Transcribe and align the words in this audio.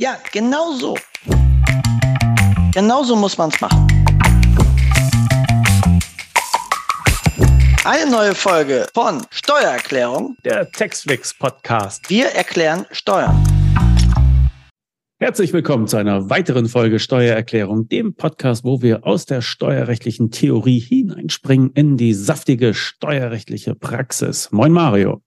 Ja, 0.00 0.16
genau 0.32 0.72
so. 0.72 0.96
Genau 2.72 3.02
so 3.02 3.14
muss 3.14 3.36
man 3.36 3.50
es 3.50 3.60
machen. 3.60 3.86
Eine 7.84 8.10
neue 8.10 8.34
Folge 8.34 8.86
von 8.94 9.20
Steuererklärung, 9.28 10.38
der 10.42 10.70
Textflix 10.70 11.36
Podcast. 11.36 12.08
Wir 12.08 12.28
erklären 12.28 12.86
Steuern. 12.92 13.44
Herzlich 15.18 15.52
willkommen 15.52 15.86
zu 15.86 15.98
einer 15.98 16.30
weiteren 16.30 16.64
Folge 16.64 16.98
Steuererklärung, 16.98 17.86
dem 17.88 18.14
Podcast, 18.14 18.64
wo 18.64 18.80
wir 18.80 19.06
aus 19.06 19.26
der 19.26 19.42
steuerrechtlichen 19.42 20.30
Theorie 20.30 20.78
hineinspringen 20.78 21.72
in 21.74 21.98
die 21.98 22.14
saftige 22.14 22.72
steuerrechtliche 22.72 23.74
Praxis. 23.74 24.50
Moin 24.50 24.72
Mario. 24.72 25.20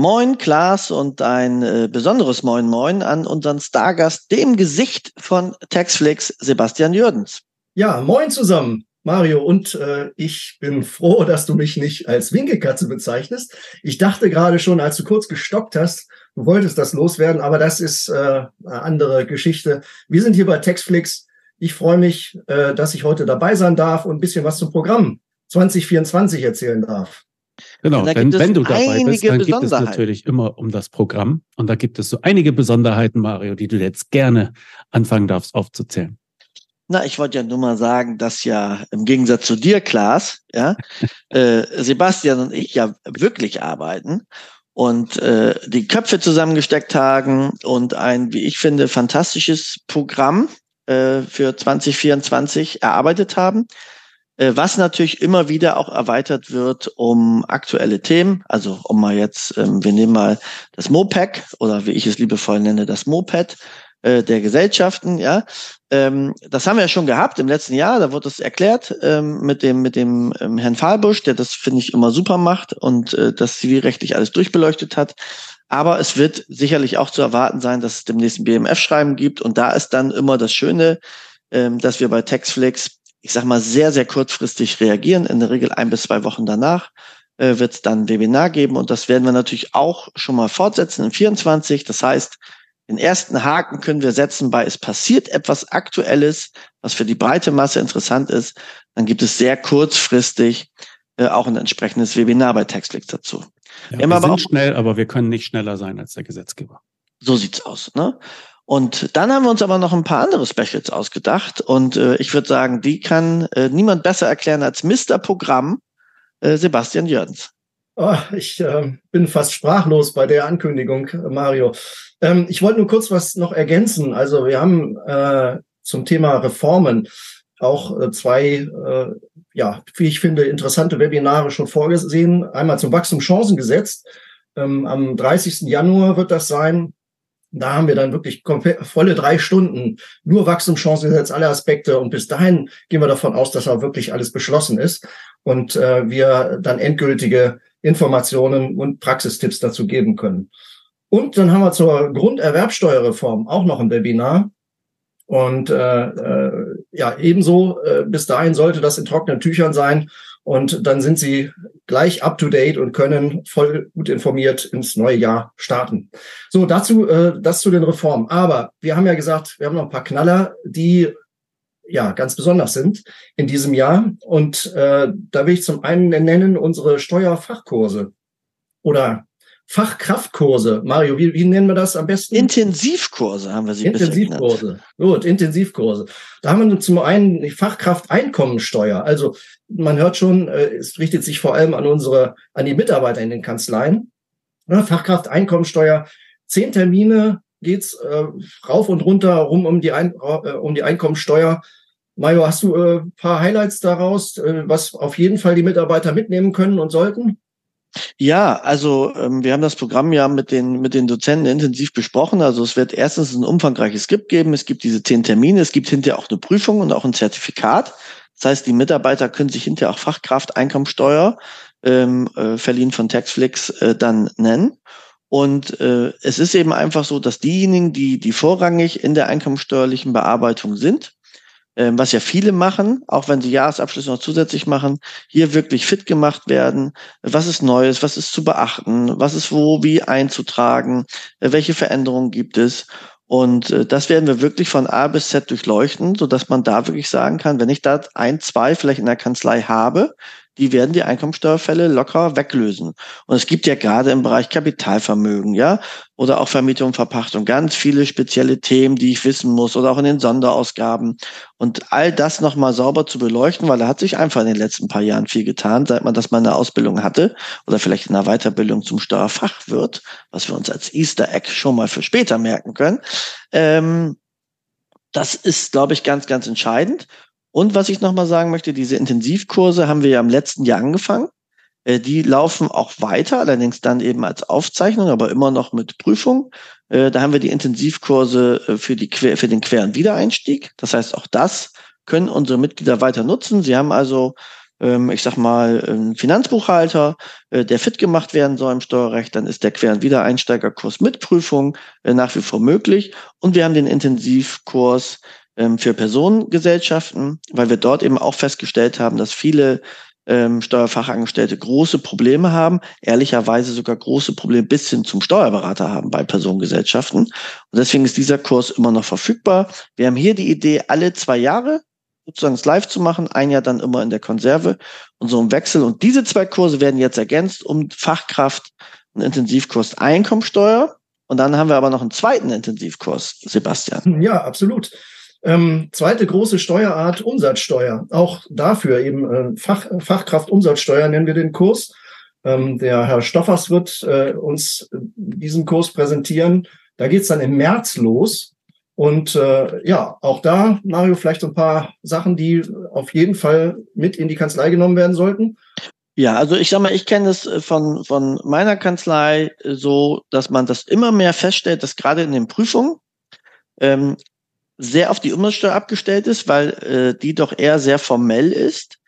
Moin 0.00 0.38
Klaas 0.38 0.92
und 0.92 1.20
ein 1.22 1.60
äh, 1.64 1.88
besonderes 1.90 2.44
Moin 2.44 2.68
Moin 2.68 3.02
an 3.02 3.26
unseren 3.26 3.58
Stargast, 3.58 4.30
dem 4.30 4.54
Gesicht 4.54 5.12
von 5.18 5.56
Taxflix, 5.70 6.32
Sebastian 6.38 6.94
Jördens. 6.94 7.40
Ja, 7.74 8.00
moin 8.00 8.30
zusammen. 8.30 8.86
Mario, 9.02 9.42
und 9.42 9.74
äh, 9.74 10.12
ich 10.14 10.58
bin 10.60 10.84
froh, 10.84 11.24
dass 11.24 11.46
du 11.46 11.56
mich 11.56 11.76
nicht 11.76 12.08
als 12.08 12.32
Winkelkatze 12.32 12.86
bezeichnest. 12.86 13.56
Ich 13.82 13.98
dachte 13.98 14.30
gerade 14.30 14.60
schon, 14.60 14.78
als 14.78 14.96
du 14.98 15.02
kurz 15.02 15.26
gestockt 15.26 15.74
hast, 15.74 16.08
du 16.36 16.46
wolltest 16.46 16.78
das 16.78 16.92
loswerden, 16.92 17.40
aber 17.40 17.58
das 17.58 17.80
ist 17.80 18.08
äh, 18.08 18.12
eine 18.64 18.82
andere 18.82 19.26
Geschichte. 19.26 19.80
Wir 20.06 20.22
sind 20.22 20.34
hier 20.34 20.46
bei 20.46 20.58
Textflix. 20.58 21.26
Ich 21.58 21.74
freue 21.74 21.98
mich, 21.98 22.38
äh, 22.46 22.72
dass 22.72 22.94
ich 22.94 23.02
heute 23.02 23.26
dabei 23.26 23.56
sein 23.56 23.74
darf 23.74 24.04
und 24.04 24.18
ein 24.18 24.20
bisschen 24.20 24.44
was 24.44 24.58
zum 24.58 24.70
Programm 24.70 25.18
2024 25.48 26.44
erzählen 26.44 26.82
darf. 26.82 27.24
Genau, 27.82 28.04
wenn, 28.04 28.32
wenn 28.32 28.54
du 28.54 28.62
dabei 28.62 29.02
bist, 29.04 29.24
dann 29.24 29.38
gibt 29.38 29.62
es 29.62 29.70
natürlich 29.70 30.26
immer 30.26 30.58
um 30.58 30.70
das 30.70 30.88
Programm. 30.88 31.42
Und 31.56 31.68
da 31.68 31.74
gibt 31.74 31.98
es 31.98 32.10
so 32.10 32.18
einige 32.22 32.52
Besonderheiten, 32.52 33.20
Mario, 33.20 33.54
die 33.54 33.68
du 33.68 33.76
jetzt 33.76 34.10
gerne 34.10 34.52
anfangen 34.90 35.28
darfst 35.28 35.54
aufzuzählen. 35.54 36.18
Na, 36.88 37.04
ich 37.04 37.18
wollte 37.18 37.38
ja 37.38 37.44
nur 37.44 37.58
mal 37.58 37.76
sagen, 37.76 38.16
dass 38.16 38.44
ja 38.44 38.82
im 38.90 39.04
Gegensatz 39.04 39.46
zu 39.46 39.56
dir, 39.56 39.80
Klaas, 39.80 40.38
ja, 40.54 40.74
äh, 41.28 41.64
Sebastian 41.82 42.40
und 42.40 42.52
ich 42.52 42.74
ja 42.74 42.94
wirklich 43.04 43.62
arbeiten 43.62 44.22
und 44.72 45.18
äh, 45.18 45.54
die 45.66 45.86
Köpfe 45.86 46.18
zusammengesteckt 46.18 46.94
haben 46.94 47.50
und 47.62 47.94
ein, 47.94 48.32
wie 48.32 48.46
ich 48.46 48.58
finde, 48.58 48.88
fantastisches 48.88 49.80
Programm 49.86 50.48
äh, 50.86 51.22
für 51.22 51.54
2024 51.54 52.82
erarbeitet 52.82 53.36
haben, 53.36 53.66
was 54.38 54.76
natürlich 54.78 55.20
immer 55.20 55.48
wieder 55.48 55.76
auch 55.76 55.88
erweitert 55.88 56.52
wird 56.52 56.92
um 56.96 57.44
aktuelle 57.48 58.00
Themen. 58.00 58.44
Also 58.48 58.78
um 58.84 59.00
mal 59.00 59.16
jetzt, 59.16 59.58
ähm, 59.58 59.82
wir 59.82 59.92
nehmen 59.92 60.12
mal 60.12 60.38
das 60.72 60.90
MOPEC 60.90 61.44
oder 61.58 61.86
wie 61.86 61.92
ich 61.92 62.06
es 62.06 62.18
liebevoll 62.18 62.60
nenne, 62.60 62.86
das 62.86 63.06
MOPED 63.06 63.56
äh, 64.02 64.22
der 64.22 64.40
Gesellschaften, 64.40 65.18
ja. 65.18 65.44
Ähm, 65.90 66.32
das 66.48 66.66
haben 66.66 66.76
wir 66.76 66.82
ja 66.82 66.88
schon 66.88 67.06
gehabt 67.06 67.40
im 67.40 67.48
letzten 67.48 67.74
Jahr, 67.74 67.98
da 67.98 68.12
wurde 68.12 68.28
es 68.28 68.38
erklärt 68.38 68.94
ähm, 69.02 69.40
mit 69.40 69.64
dem, 69.64 69.82
mit 69.82 69.96
dem 69.96 70.32
Herrn 70.38 70.76
Fahlbusch, 70.76 71.24
der 71.24 71.34
das, 71.34 71.52
finde 71.52 71.80
ich, 71.80 71.92
immer 71.94 72.12
super 72.12 72.38
macht 72.38 72.74
und 72.74 73.14
äh, 73.14 73.32
das 73.32 73.58
zivilrechtlich 73.58 74.14
alles 74.14 74.30
durchbeleuchtet 74.30 74.96
hat. 74.96 75.14
Aber 75.68 75.98
es 75.98 76.16
wird 76.16 76.44
sicherlich 76.46 76.96
auch 76.96 77.10
zu 77.10 77.22
erwarten 77.22 77.60
sein, 77.60 77.80
dass 77.80 77.96
es 77.96 78.04
demnächst 78.04 78.38
ein 78.38 78.44
BMF-Schreiben 78.44 79.16
gibt. 79.16 79.40
Und 79.42 79.58
da 79.58 79.72
ist 79.72 79.90
dann 79.90 80.12
immer 80.12 80.38
das 80.38 80.50
Schöne, 80.50 80.98
dass 81.50 82.00
wir 82.00 82.08
bei 82.08 82.22
Textflix, 82.22 82.97
ich 83.20 83.32
sag 83.32 83.44
mal, 83.44 83.60
sehr, 83.60 83.92
sehr 83.92 84.04
kurzfristig 84.04 84.80
reagieren. 84.80 85.26
In 85.26 85.40
der 85.40 85.50
Regel 85.50 85.72
ein 85.72 85.90
bis 85.90 86.02
zwei 86.02 86.24
Wochen 86.24 86.46
danach 86.46 86.90
äh, 87.36 87.58
wird 87.58 87.74
es 87.74 87.82
dann 87.82 88.02
ein 88.02 88.08
Webinar 88.08 88.50
geben. 88.50 88.76
Und 88.76 88.90
das 88.90 89.08
werden 89.08 89.24
wir 89.24 89.32
natürlich 89.32 89.74
auch 89.74 90.08
schon 90.14 90.36
mal 90.36 90.48
fortsetzen 90.48 91.04
in 91.04 91.10
24. 91.10 91.84
Das 91.84 92.02
heißt, 92.02 92.38
den 92.88 92.98
ersten 92.98 93.44
Haken 93.44 93.80
können 93.80 94.02
wir 94.02 94.12
setzen 94.12 94.50
bei, 94.50 94.64
es 94.64 94.78
passiert 94.78 95.28
etwas 95.28 95.70
Aktuelles, 95.70 96.52
was 96.80 96.94
für 96.94 97.04
die 97.04 97.14
breite 97.14 97.50
Masse 97.50 97.80
interessant 97.80 98.30
ist. 98.30 98.58
Dann 98.94 99.04
gibt 99.04 99.20
es 99.20 99.36
sehr 99.36 99.56
kurzfristig 99.56 100.70
äh, 101.18 101.26
auch 101.26 101.46
ein 101.46 101.56
entsprechendes 101.56 102.16
Webinar 102.16 102.54
bei 102.54 102.64
Textflix 102.64 103.08
dazu. 103.08 103.44
Ja, 103.90 103.98
wir, 103.98 104.08
wir 104.08 104.20
sind 104.20 104.30
auch, 104.30 104.38
schnell, 104.38 104.74
aber 104.74 104.96
wir 104.96 105.06
können 105.06 105.28
nicht 105.28 105.44
schneller 105.44 105.76
sein 105.76 105.98
als 105.98 106.14
der 106.14 106.24
Gesetzgeber. 106.24 106.80
So 107.20 107.36
sieht's 107.36 107.60
aus. 107.60 107.94
Ne? 107.94 108.18
Und 108.68 109.16
dann 109.16 109.32
haben 109.32 109.44
wir 109.44 109.50
uns 109.50 109.62
aber 109.62 109.78
noch 109.78 109.94
ein 109.94 110.04
paar 110.04 110.22
andere 110.22 110.44
Specials 110.44 110.90
ausgedacht. 110.90 111.62
Und 111.62 111.96
äh, 111.96 112.16
ich 112.16 112.34
würde 112.34 112.46
sagen, 112.46 112.82
die 112.82 113.00
kann 113.00 113.48
äh, 113.56 113.70
niemand 113.70 114.02
besser 114.02 114.28
erklären 114.28 114.62
als 114.62 114.84
Mr. 114.84 115.16
Programm 115.16 115.80
äh, 116.40 116.58
Sebastian 116.58 117.06
Jörns. 117.06 117.48
Oh, 117.96 118.18
ich 118.36 118.60
äh, 118.60 118.92
bin 119.10 119.26
fast 119.26 119.54
sprachlos 119.54 120.12
bei 120.12 120.26
der 120.26 120.44
Ankündigung, 120.44 121.08
Mario. 121.30 121.72
Ähm, 122.20 122.44
ich 122.50 122.60
wollte 122.60 122.80
nur 122.80 122.88
kurz 122.88 123.10
was 123.10 123.36
noch 123.36 123.52
ergänzen. 123.52 124.12
Also 124.12 124.44
wir 124.44 124.60
haben 124.60 124.98
äh, 125.06 125.60
zum 125.82 126.04
Thema 126.04 126.36
Reformen 126.36 127.08
auch 127.60 127.98
äh, 127.98 128.10
zwei, 128.10 128.68
äh, 128.86 129.06
ja, 129.54 129.82
wie 129.96 130.08
ich 130.08 130.20
finde, 130.20 130.44
interessante 130.44 130.98
Webinare 130.98 131.50
schon 131.50 131.68
vorgesehen. 131.68 132.44
Einmal 132.44 132.78
zum 132.78 132.92
Wachstumschancengesetz. 132.92 134.04
Ähm, 134.56 134.86
am 134.86 135.16
30. 135.16 135.62
Januar 135.62 136.18
wird 136.18 136.30
das 136.30 136.48
sein. 136.48 136.92
Da 137.50 137.74
haben 137.74 137.88
wir 137.88 137.94
dann 137.94 138.12
wirklich 138.12 138.42
volle 138.82 139.14
drei 139.14 139.38
Stunden 139.38 139.96
nur 140.22 140.46
Wachstumschancengesetz, 140.46 141.30
alle 141.30 141.48
Aspekte. 141.48 141.98
Und 141.98 142.10
bis 142.10 142.28
dahin 142.28 142.68
gehen 142.88 143.00
wir 143.00 143.08
davon 143.08 143.34
aus, 143.34 143.50
dass 143.50 143.68
auch 143.68 143.80
wirklich 143.80 144.12
alles 144.12 144.32
beschlossen 144.32 144.78
ist 144.78 145.06
und 145.44 145.76
äh, 145.76 146.08
wir 146.10 146.58
dann 146.60 146.78
endgültige 146.78 147.60
Informationen 147.80 148.76
und 148.76 149.00
Praxistipps 149.00 149.60
dazu 149.60 149.86
geben 149.86 150.16
können. 150.16 150.50
Und 151.08 151.38
dann 151.38 151.52
haben 151.52 151.62
wir 151.62 151.72
zur 151.72 152.12
Grunderwerbsteuerreform 152.12 153.48
auch 153.48 153.64
noch 153.64 153.80
ein 153.80 153.90
Webinar. 153.90 154.50
Und 155.26 155.70
äh, 155.70 156.04
äh, 156.06 156.84
ja, 156.92 157.16
ebenso 157.18 157.82
äh, 157.82 158.04
bis 158.06 158.26
dahin 158.26 158.54
sollte 158.54 158.80
das 158.80 158.98
in 158.98 159.04
trockenen 159.04 159.40
Tüchern 159.40 159.72
sein. 159.72 160.10
Und 160.48 160.86
dann 160.86 161.02
sind 161.02 161.18
Sie 161.18 161.52
gleich 161.86 162.22
up 162.22 162.38
to 162.38 162.48
date 162.48 162.78
und 162.78 162.92
können 162.92 163.44
voll 163.44 163.90
gut 163.94 164.08
informiert 164.08 164.64
ins 164.64 164.96
neue 164.96 165.18
Jahr 165.18 165.52
starten. 165.56 166.10
So, 166.48 166.64
dazu 166.64 167.06
äh, 167.06 167.34
das 167.38 167.60
zu 167.60 167.70
den 167.70 167.82
Reformen. 167.82 168.30
Aber 168.30 168.72
wir 168.80 168.96
haben 168.96 169.06
ja 169.06 169.12
gesagt, 169.12 169.56
wir 169.58 169.66
haben 169.66 169.74
noch 169.74 169.82
ein 169.82 169.90
paar 169.90 170.04
Knaller, 170.04 170.54
die 170.64 171.12
ja 171.86 172.12
ganz 172.12 172.34
besonders 172.34 172.72
sind 172.72 173.04
in 173.36 173.46
diesem 173.46 173.74
Jahr. 173.74 174.10
Und 174.22 174.72
äh, 174.72 175.12
da 175.14 175.46
will 175.46 175.52
ich 175.52 175.64
zum 175.64 175.84
einen 175.84 176.08
nennen 176.08 176.56
unsere 176.56 176.98
Steuerfachkurse 176.98 178.14
oder 178.80 179.26
Fachkraftkurse. 179.70 180.80
Mario, 180.82 181.18
wie, 181.18 181.34
wie 181.34 181.44
nennen 181.44 181.66
wir 181.66 181.74
das 181.74 181.94
am 181.94 182.06
besten? 182.06 182.34
Intensivkurse 182.34 183.52
haben 183.52 183.66
wir 183.66 183.74
sie 183.74 183.84
Intensivkurse. 183.84 184.80
Gut, 184.96 185.26
Intensivkurse. 185.26 186.06
Da 186.40 186.50
haben 186.52 186.70
wir 186.70 186.80
zum 186.80 186.98
einen 186.98 187.42
die 187.42 187.50
Fachkrafteinkommensteuer. 187.50 189.04
Also 189.04 189.36
man 189.68 189.98
hört 189.98 190.16
schon, 190.16 190.48
äh, 190.48 190.76
es 190.76 190.98
richtet 190.98 191.22
sich 191.22 191.38
vor 191.38 191.54
allem 191.54 191.74
an 191.74 191.86
unsere, 191.86 192.34
an 192.54 192.64
die 192.64 192.72
Mitarbeiter 192.72 193.20
in 193.20 193.28
den 193.28 193.42
Kanzleien. 193.42 194.10
Ja, 194.68 194.82
Fachkrafteinkommensteuer. 194.82 196.06
Zehn 196.46 196.72
Termine 196.72 197.42
geht's 197.60 197.92
äh, 197.92 198.24
rauf 198.66 198.88
und 198.88 199.02
runter 199.02 199.34
rum 199.34 199.66
um 199.66 199.82
die, 199.82 199.92
Ein 199.92 200.14
äh, 200.14 200.52
um 200.52 200.74
die 200.74 200.82
Einkommensteuer. 200.82 201.60
Mario, 202.16 202.46
hast 202.46 202.62
du 202.62 202.74
äh, 202.74 203.02
paar 203.18 203.40
Highlights 203.40 203.80
daraus, 203.80 204.38
äh, 204.38 204.62
was 204.66 204.94
auf 204.94 205.18
jeden 205.18 205.36
Fall 205.36 205.54
die 205.56 205.62
Mitarbeiter 205.62 206.12
mitnehmen 206.12 206.54
können 206.54 206.78
und 206.78 206.88
sollten? 206.90 207.38
Ja, 208.18 208.56
also 208.60 209.14
ähm, 209.16 209.42
wir 209.42 209.52
haben 209.52 209.62
das 209.62 209.76
Programm 209.76 210.12
ja 210.12 210.28
mit 210.28 210.50
den, 210.50 210.80
mit 210.80 210.94
den 210.94 211.06
Dozenten 211.06 211.46
intensiv 211.46 211.92
besprochen. 211.92 212.42
Also 212.42 212.62
es 212.62 212.76
wird 212.76 212.92
erstens 212.92 213.34
ein 213.34 213.44
umfangreiches 213.44 214.04
Skript 214.04 214.28
geben. 214.28 214.52
Es 214.52 214.66
gibt 214.66 214.82
diese 214.82 215.02
zehn 215.02 215.22
Termine. 215.22 215.60
Es 215.60 215.72
gibt 215.72 215.88
hinterher 215.88 216.18
auch 216.18 216.28
eine 216.28 216.38
Prüfung 216.38 216.80
und 216.80 216.92
auch 216.92 217.04
ein 217.04 217.14
Zertifikat. 217.14 217.94
Das 218.40 218.50
heißt, 218.50 218.66
die 218.66 218.72
Mitarbeiter 218.72 219.28
können 219.28 219.48
sich 219.48 219.64
hinterher 219.64 219.90
auch 219.90 219.98
Fachkraft 219.98 220.56
Einkommensteuer 220.56 221.38
ähm, 221.82 222.28
äh, 222.36 222.56
verliehen 222.56 222.92
von 222.92 223.08
Taxflix 223.08 223.70
äh, 223.70 223.96
dann 223.96 224.30
nennen. 224.36 224.78
Und 225.28 225.78
äh, 225.80 226.12
es 226.22 226.38
ist 226.38 226.54
eben 226.54 226.72
einfach 226.72 227.04
so, 227.04 227.18
dass 227.18 227.38
diejenigen, 227.38 227.92
die, 227.92 228.18
die 228.18 228.32
vorrangig 228.32 229.04
in 229.04 229.14
der 229.14 229.26
einkommensteuerlichen 229.26 230.12
Bearbeitung 230.12 230.76
sind, 230.76 231.17
was 231.92 232.12
ja 232.12 232.20
viele 232.20 232.52
machen, 232.52 233.02
auch 233.06 233.28
wenn 233.28 233.40
sie 233.40 233.50
Jahresabschlüsse 233.50 234.10
noch 234.10 234.18
zusätzlich 234.18 234.66
machen, 234.66 234.98
hier 235.28 235.54
wirklich 235.54 235.86
fit 235.86 236.06
gemacht 236.06 236.42
werden. 236.46 236.92
Was 237.22 237.46
ist 237.46 237.62
Neues? 237.62 238.02
Was 238.02 238.16
ist 238.16 238.32
zu 238.32 238.42
beachten? 238.42 239.18
Was 239.20 239.34
ist 239.34 239.52
wo, 239.52 239.82
wie 239.82 240.02
einzutragen? 240.02 241.04
Äh, 241.40 241.52
welche 241.52 241.74
Veränderungen 241.74 242.30
gibt 242.30 242.58
es? 242.58 242.86
Und 243.26 243.70
äh, 243.70 243.86
das 243.86 244.08
werden 244.08 244.26
wir 244.26 244.40
wirklich 244.40 244.68
von 244.68 244.86
A 244.86 245.06
bis 245.06 245.28
Z 245.28 245.50
durchleuchten, 245.50 246.14
so 246.16 246.26
dass 246.26 246.48
man 246.48 246.64
da 246.64 246.86
wirklich 246.86 247.08
sagen 247.08 247.38
kann, 247.38 247.60
wenn 247.60 247.68
ich 247.68 247.82
da 247.82 248.00
ein, 248.14 248.40
zwei 248.40 248.74
vielleicht 248.74 248.98
in 249.00 249.06
der 249.06 249.16
Kanzlei 249.16 249.62
habe, 249.62 250.14
die 250.58 250.72
werden 250.72 250.92
die 250.92 251.02
Einkommensteuerfälle 251.02 251.88
locker 251.88 252.36
weglösen. 252.36 252.92
Und 253.26 253.36
es 253.36 253.46
gibt 253.46 253.66
ja 253.66 253.74
gerade 253.74 254.10
im 254.10 254.22
Bereich 254.22 254.48
Kapitalvermögen, 254.48 255.54
ja, 255.54 255.80
oder 256.16 256.40
auch 256.40 256.48
Vermietung, 256.48 256.92
Verpachtung, 256.92 257.44
ganz 257.44 257.76
viele 257.76 258.04
spezielle 258.04 258.60
Themen, 258.60 258.96
die 258.96 259.12
ich 259.12 259.24
wissen 259.24 259.52
muss, 259.52 259.76
oder 259.76 259.92
auch 259.92 259.98
in 259.98 260.04
den 260.04 260.18
Sonderausgaben. 260.18 261.16
Und 261.56 261.92
all 261.92 262.12
das 262.12 262.40
nochmal 262.40 262.72
sauber 262.72 263.06
zu 263.06 263.18
beleuchten, 263.18 263.68
weil 263.68 263.78
da 263.78 263.86
hat 263.86 264.00
sich 264.00 264.16
einfach 264.18 264.40
in 264.40 264.48
den 264.48 264.56
letzten 264.56 264.88
paar 264.88 265.02
Jahren 265.02 265.28
viel 265.28 265.44
getan, 265.44 265.86
seit 265.86 266.02
man 266.04 266.14
das 266.14 266.32
mal 266.32 266.38
eine 266.38 266.56
Ausbildung 266.56 267.02
hatte 267.02 267.36
oder 267.66 267.78
vielleicht 267.78 268.08
in 268.08 268.16
einer 268.16 268.26
Weiterbildung 268.26 268.82
zum 268.82 268.98
Steuerfachwirt, 268.98 270.02
was 270.30 270.48
wir 270.48 270.56
uns 270.56 270.68
als 270.70 270.92
Easter 270.92 271.32
Egg 271.32 271.48
schon 271.48 271.76
mal 271.76 271.88
für 271.88 272.02
später 272.02 272.36
merken 272.36 272.74
können. 272.74 272.98
Ähm, 273.52 274.16
das 275.12 275.34
ist, 275.34 275.72
glaube 275.72 275.94
ich, 275.94 276.02
ganz, 276.02 276.26
ganz 276.26 276.46
entscheidend. 276.46 277.06
Und 277.58 277.74
was 277.74 277.88
ich 277.88 278.00
nochmal 278.00 278.28
sagen 278.28 278.52
möchte, 278.52 278.72
diese 278.72 278.94
Intensivkurse 278.94 279.88
haben 279.88 280.04
wir 280.04 280.10
ja 280.10 280.20
im 280.20 280.28
letzten 280.28 280.64
Jahr 280.64 280.78
angefangen. 280.78 281.26
Äh, 281.82 281.98
die 281.98 282.22
laufen 282.22 282.68
auch 282.68 282.92
weiter, 283.00 283.40
allerdings 283.40 283.80
dann 283.80 283.98
eben 283.98 284.24
als 284.24 284.44
Aufzeichnung, 284.44 285.08
aber 285.08 285.28
immer 285.28 285.50
noch 285.50 285.72
mit 285.72 285.98
Prüfung. 285.98 286.52
Äh, 286.88 287.10
da 287.10 287.20
haben 287.20 287.32
wir 287.32 287.40
die 287.40 287.48
Intensivkurse 287.48 288.62
äh, 288.68 288.76
für, 288.76 288.94
die, 288.94 289.10
für 289.12 289.48
den 289.48 289.60
queren 289.60 289.96
Wiedereinstieg. 289.96 290.70
Das 290.76 290.94
heißt, 290.94 291.16
auch 291.16 291.26
das 291.26 291.72
können 292.06 292.28
unsere 292.28 292.60
Mitglieder 292.60 293.00
weiter 293.00 293.24
nutzen. 293.24 293.64
Sie 293.64 293.74
haben 293.74 293.90
also, 293.90 294.36
ähm, 294.78 295.10
ich 295.10 295.24
sag 295.24 295.36
mal, 295.36 295.84
einen 295.84 296.14
Finanzbuchhalter, 296.14 297.16
der 297.50 297.78
fit 297.80 297.98
gemacht 297.98 298.34
werden 298.34 298.56
soll 298.56 298.72
im 298.72 298.80
Steuerrecht. 298.80 299.34
Dann 299.34 299.48
ist 299.48 299.64
der 299.64 299.72
queren 299.72 300.00
Wiedereinsteigerkurs 300.00 301.00
mit 301.00 301.18
Prüfung 301.18 301.76
nach 302.04 302.36
wie 302.36 302.40
vor 302.40 302.60
möglich. 302.60 303.14
Und 303.40 303.56
wir 303.56 303.64
haben 303.64 303.74
den 303.74 303.88
Intensivkurs 303.88 305.18
ähm, 305.58 305.76
für 305.76 305.92
Personengesellschaften, 305.92 307.40
weil 307.52 307.68
wir 307.68 307.76
dort 307.76 308.02
eben 308.02 308.16
auch 308.16 308.34
festgestellt 308.34 308.98
haben, 308.98 309.18
dass 309.18 309.32
viele 309.32 309.82
ähm, 310.26 310.62
Steuerfachangestellte 310.62 311.56
große 311.56 311.98
Probleme 311.98 312.52
haben, 312.52 312.80
ehrlicherweise 313.02 313.72
sogar 313.72 313.96
große 313.96 314.34
Probleme 314.34 314.66
bis 314.66 314.88
hin 314.88 315.04
zum 315.04 315.20
Steuerberater 315.20 315.90
haben 315.90 316.10
bei 316.10 316.22
Personengesellschaften. 316.22 317.20
Und 317.20 317.32
deswegen 317.72 318.04
ist 318.04 318.16
dieser 318.16 318.38
Kurs 318.38 318.70
immer 318.70 318.92
noch 318.92 319.04
verfügbar. 319.04 319.68
Wir 319.96 320.06
haben 320.06 320.16
hier 320.16 320.34
die 320.34 320.50
Idee, 320.50 320.82
alle 320.88 321.12
zwei 321.12 321.36
Jahre 321.36 321.80
sozusagen 322.26 322.56
es 322.56 322.66
live 322.66 322.86
zu 322.86 323.00
machen, 323.00 323.26
ein 323.28 323.50
Jahr 323.50 323.62
dann 323.62 323.80
immer 323.80 324.02
in 324.02 324.10
der 324.10 324.20
Konserve 324.20 324.76
und 325.16 325.28
so 325.28 325.40
im 325.40 325.50
Wechsel. 325.50 325.82
Und 325.82 326.02
diese 326.02 326.24
zwei 326.24 326.44
Kurse 326.44 326.78
werden 326.78 327.00
jetzt 327.00 327.16
ergänzt 327.16 327.64
um 327.64 327.88
Fachkraft 327.90 328.68
und 329.14 329.22
Intensivkurs 329.22 329.96
Einkommensteuer. 329.96 330.96
Und 331.26 331.38
dann 331.38 331.56
haben 331.56 331.70
wir 331.70 331.76
aber 331.76 331.88
noch 331.88 332.02
einen 332.02 332.10
zweiten 332.10 332.50
Intensivkurs, 332.50 333.38
Sebastian. 333.40 334.20
Ja, 334.20 334.44
absolut. 334.44 334.90
Ähm, 335.48 335.88
zweite 335.92 336.26
große 336.26 336.58
Steuerart, 336.58 337.22
Umsatzsteuer. 337.22 338.06
Auch 338.10 338.44
dafür 338.50 339.00
eben 339.00 339.34
äh, 339.34 339.56
Fach, 339.56 339.86
Fachkraft 339.98 340.50
Umsatzsteuer 340.50 341.08
nennen 341.08 341.26
wir 341.26 341.32
den 341.32 341.52
Kurs. 341.52 341.94
Ähm, 342.44 342.76
der 342.76 343.06
Herr 343.06 343.22
Stoffers 343.22 343.70
wird 343.70 344.02
äh, 344.02 344.34
uns 344.34 344.90
diesen 344.92 345.64
Kurs 345.64 345.90
präsentieren. 345.94 346.68
Da 346.98 347.08
geht's 347.08 347.28
dann 347.28 347.40
im 347.40 347.56
März 347.56 347.96
los. 347.96 348.56
Und 348.94 349.36
äh, 349.36 349.88
ja, 349.88 350.18
auch 350.20 350.42
da, 350.42 350.80
Mario, 350.84 351.14
vielleicht 351.14 351.42
ein 351.44 351.54
paar 351.54 351.94
Sachen, 352.02 352.36
die 352.36 352.62
auf 352.92 353.14
jeden 353.14 353.34
Fall 353.34 353.78
mit 353.94 354.16
in 354.16 354.28
die 354.28 354.34
Kanzlei 354.34 354.68
genommen 354.68 354.96
werden 354.96 355.16
sollten. 355.16 355.56
Ja, 356.14 356.34
also 356.34 356.56
ich 356.56 356.68
sag 356.68 356.82
mal, 356.82 356.92
ich 356.92 357.06
kenne 357.06 357.30
es 357.30 357.48
von, 357.60 358.04
von 358.04 358.38
meiner 358.44 358.76
Kanzlei 358.76 359.52
so, 359.64 360.20
dass 360.28 360.50
man 360.50 360.66
das 360.66 360.82
immer 360.82 361.10
mehr 361.10 361.32
feststellt, 361.32 361.82
dass 361.82 361.96
gerade 361.96 362.22
in 362.22 362.32
den 362.32 362.48
Prüfungen 362.48 362.96
ähm, 363.80 364.18
sehr 364.78 365.10
auf 365.10 365.20
die 365.20 365.32
Umsatzsteuer 365.32 365.74
abgestellt 365.74 366.26
ist, 366.26 366.48
weil 366.48 366.70
äh, 366.84 367.18
die 367.18 367.34
doch 367.34 367.52
eher 367.56 367.78
sehr 367.78 367.98
formell 367.98 368.52
ist 368.52 368.98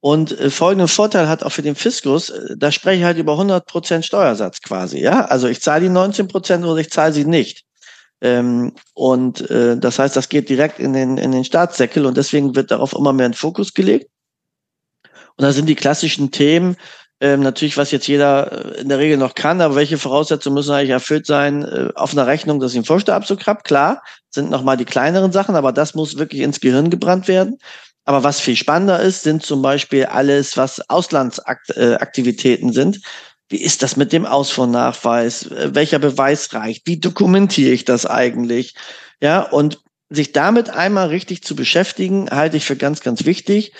und 0.00 0.38
äh, 0.38 0.50
folgenden 0.50 0.88
Vorteil 0.88 1.28
hat 1.28 1.42
auch 1.42 1.52
für 1.52 1.62
den 1.62 1.76
Fiskus, 1.76 2.30
äh, 2.30 2.56
da 2.56 2.72
spreche 2.72 2.98
ich 2.98 3.04
halt 3.04 3.18
über 3.18 3.32
100 3.32 3.66
Prozent 3.66 4.04
Steuersatz 4.04 4.60
quasi, 4.60 4.98
ja, 4.98 5.24
also 5.26 5.46
ich 5.46 5.60
zahle 5.60 5.82
die 5.82 5.88
19 5.88 6.26
Prozent 6.26 6.64
oder 6.64 6.80
ich 6.80 6.90
zahle 6.90 7.12
sie 7.12 7.24
nicht. 7.24 7.64
Ähm, 8.22 8.74
und 8.94 9.48
äh, 9.50 9.78
das 9.78 9.98
heißt, 9.98 10.16
das 10.16 10.28
geht 10.28 10.48
direkt 10.48 10.78
in 10.78 10.92
den, 10.92 11.16
in 11.16 11.32
den 11.32 11.44
Staatssäckel 11.44 12.04
und 12.04 12.16
deswegen 12.16 12.54
wird 12.54 12.70
darauf 12.70 12.92
immer 12.92 13.12
mehr 13.12 13.26
ein 13.26 13.34
Fokus 13.34 13.72
gelegt. 13.72 14.10
Und 15.36 15.44
da 15.44 15.52
sind 15.52 15.66
die 15.66 15.74
klassischen 15.74 16.30
Themen, 16.30 16.76
ähm, 17.20 17.40
natürlich, 17.40 17.76
was 17.76 17.90
jetzt 17.90 18.08
jeder 18.08 18.76
äh, 18.76 18.80
in 18.80 18.88
der 18.88 18.98
Regel 18.98 19.18
noch 19.18 19.34
kann, 19.34 19.60
aber 19.60 19.74
welche 19.74 19.98
Voraussetzungen 19.98 20.54
müssen 20.54 20.72
eigentlich 20.72 20.90
erfüllt 20.90 21.26
sein 21.26 21.62
äh, 21.64 21.90
auf 21.94 22.12
einer 22.12 22.26
Rechnung, 22.26 22.60
dass 22.60 22.72
ich 22.72 22.78
einen 22.78 22.86
Vorsteuerabzug 22.86 23.46
habe? 23.46 23.62
Klar, 23.62 24.02
sind 24.30 24.50
nochmal 24.50 24.78
die 24.78 24.86
kleineren 24.86 25.30
Sachen, 25.30 25.54
aber 25.54 25.72
das 25.72 25.94
muss 25.94 26.16
wirklich 26.16 26.40
ins 26.40 26.60
Gehirn 26.60 26.88
gebrannt 26.88 27.28
werden. 27.28 27.58
Aber 28.06 28.24
was 28.24 28.40
viel 28.40 28.56
spannender 28.56 29.00
ist, 29.00 29.22
sind 29.22 29.44
zum 29.44 29.60
Beispiel 29.60 30.06
alles, 30.06 30.56
was 30.56 30.88
Auslandsaktivitäten 30.88 32.72
sind. 32.72 33.00
Wie 33.50 33.60
ist 33.60 33.82
das 33.82 33.96
mit 33.96 34.12
dem 34.12 34.24
Ausfuhrnachweis? 34.24 35.46
Äh, 35.46 35.74
welcher 35.74 35.98
Beweis 35.98 36.54
reicht? 36.54 36.86
Wie 36.86 36.98
dokumentiere 36.98 37.72
ich 37.72 37.84
das 37.84 38.06
eigentlich? 38.06 38.74
Ja, 39.20 39.42
und 39.42 39.80
sich 40.08 40.32
damit 40.32 40.70
einmal 40.70 41.08
richtig 41.08 41.42
zu 41.44 41.54
beschäftigen, 41.54 42.30
halte 42.30 42.56
ich 42.56 42.64
für 42.64 42.76
ganz, 42.76 43.00
ganz 43.00 43.26
wichtig 43.26 43.72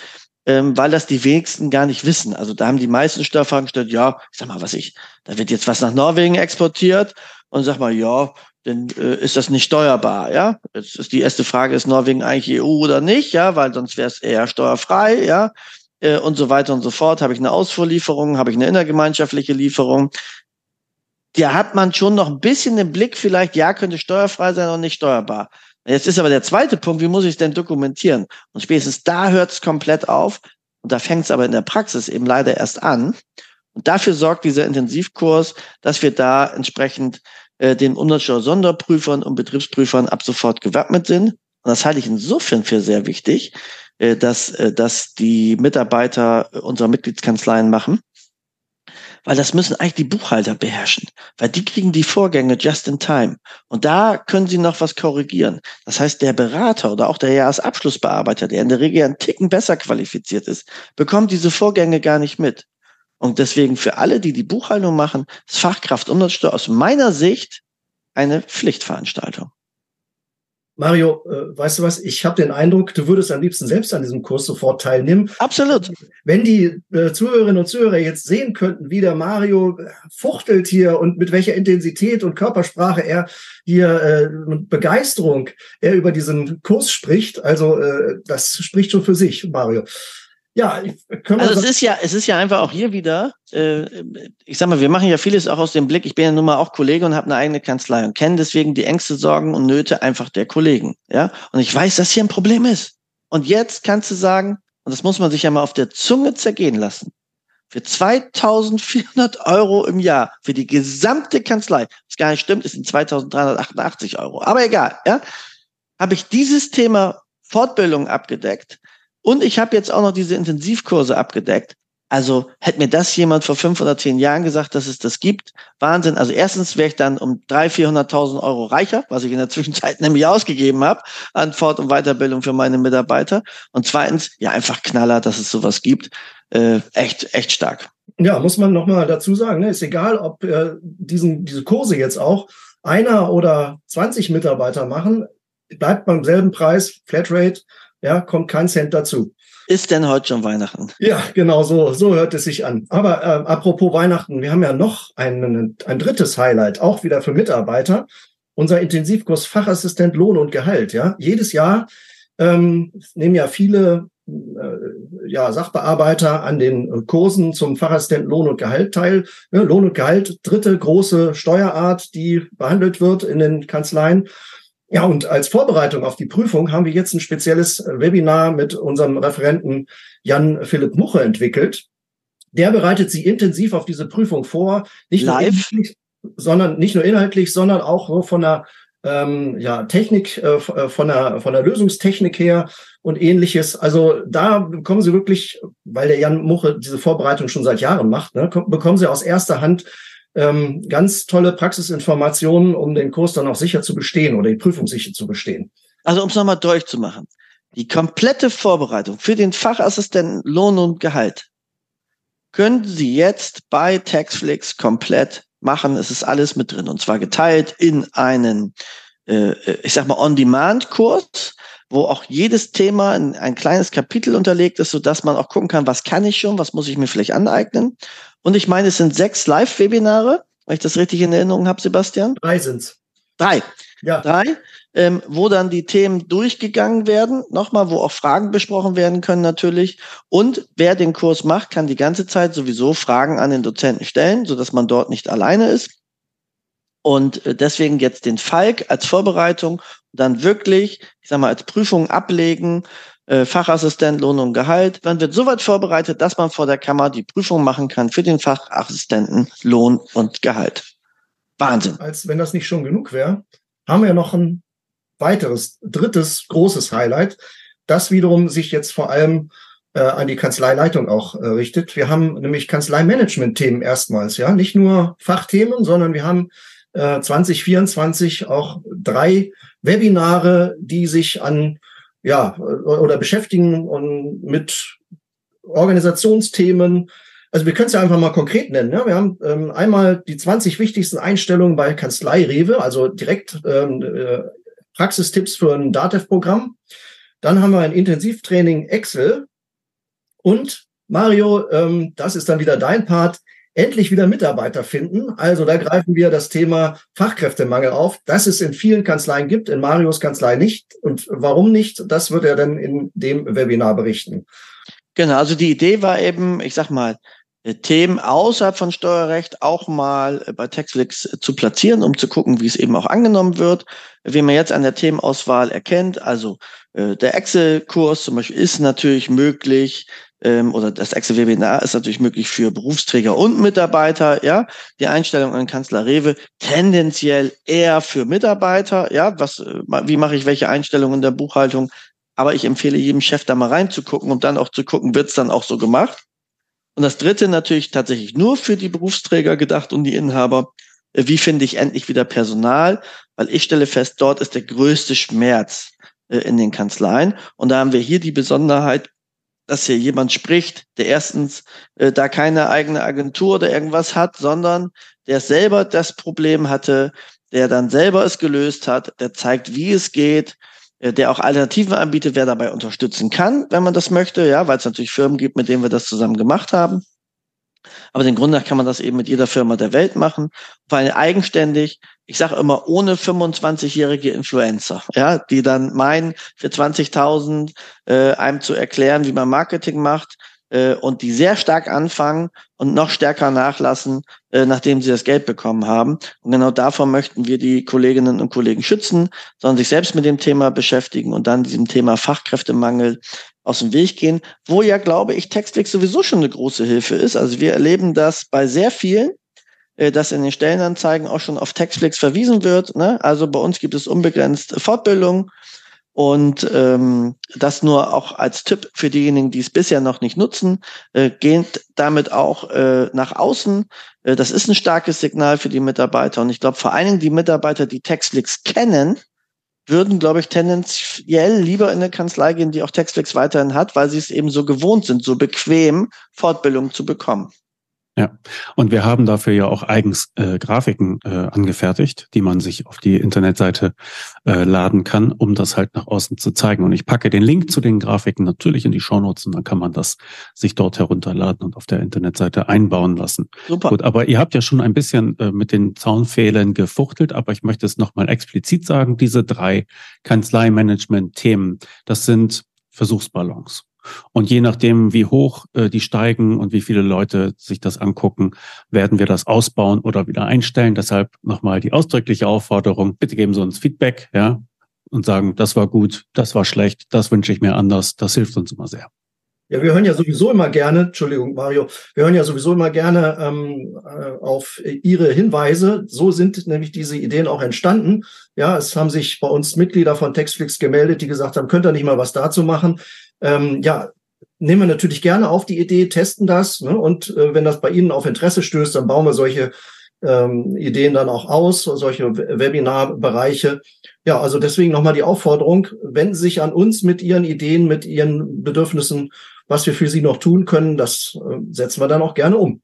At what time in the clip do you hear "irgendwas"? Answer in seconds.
363.70-364.16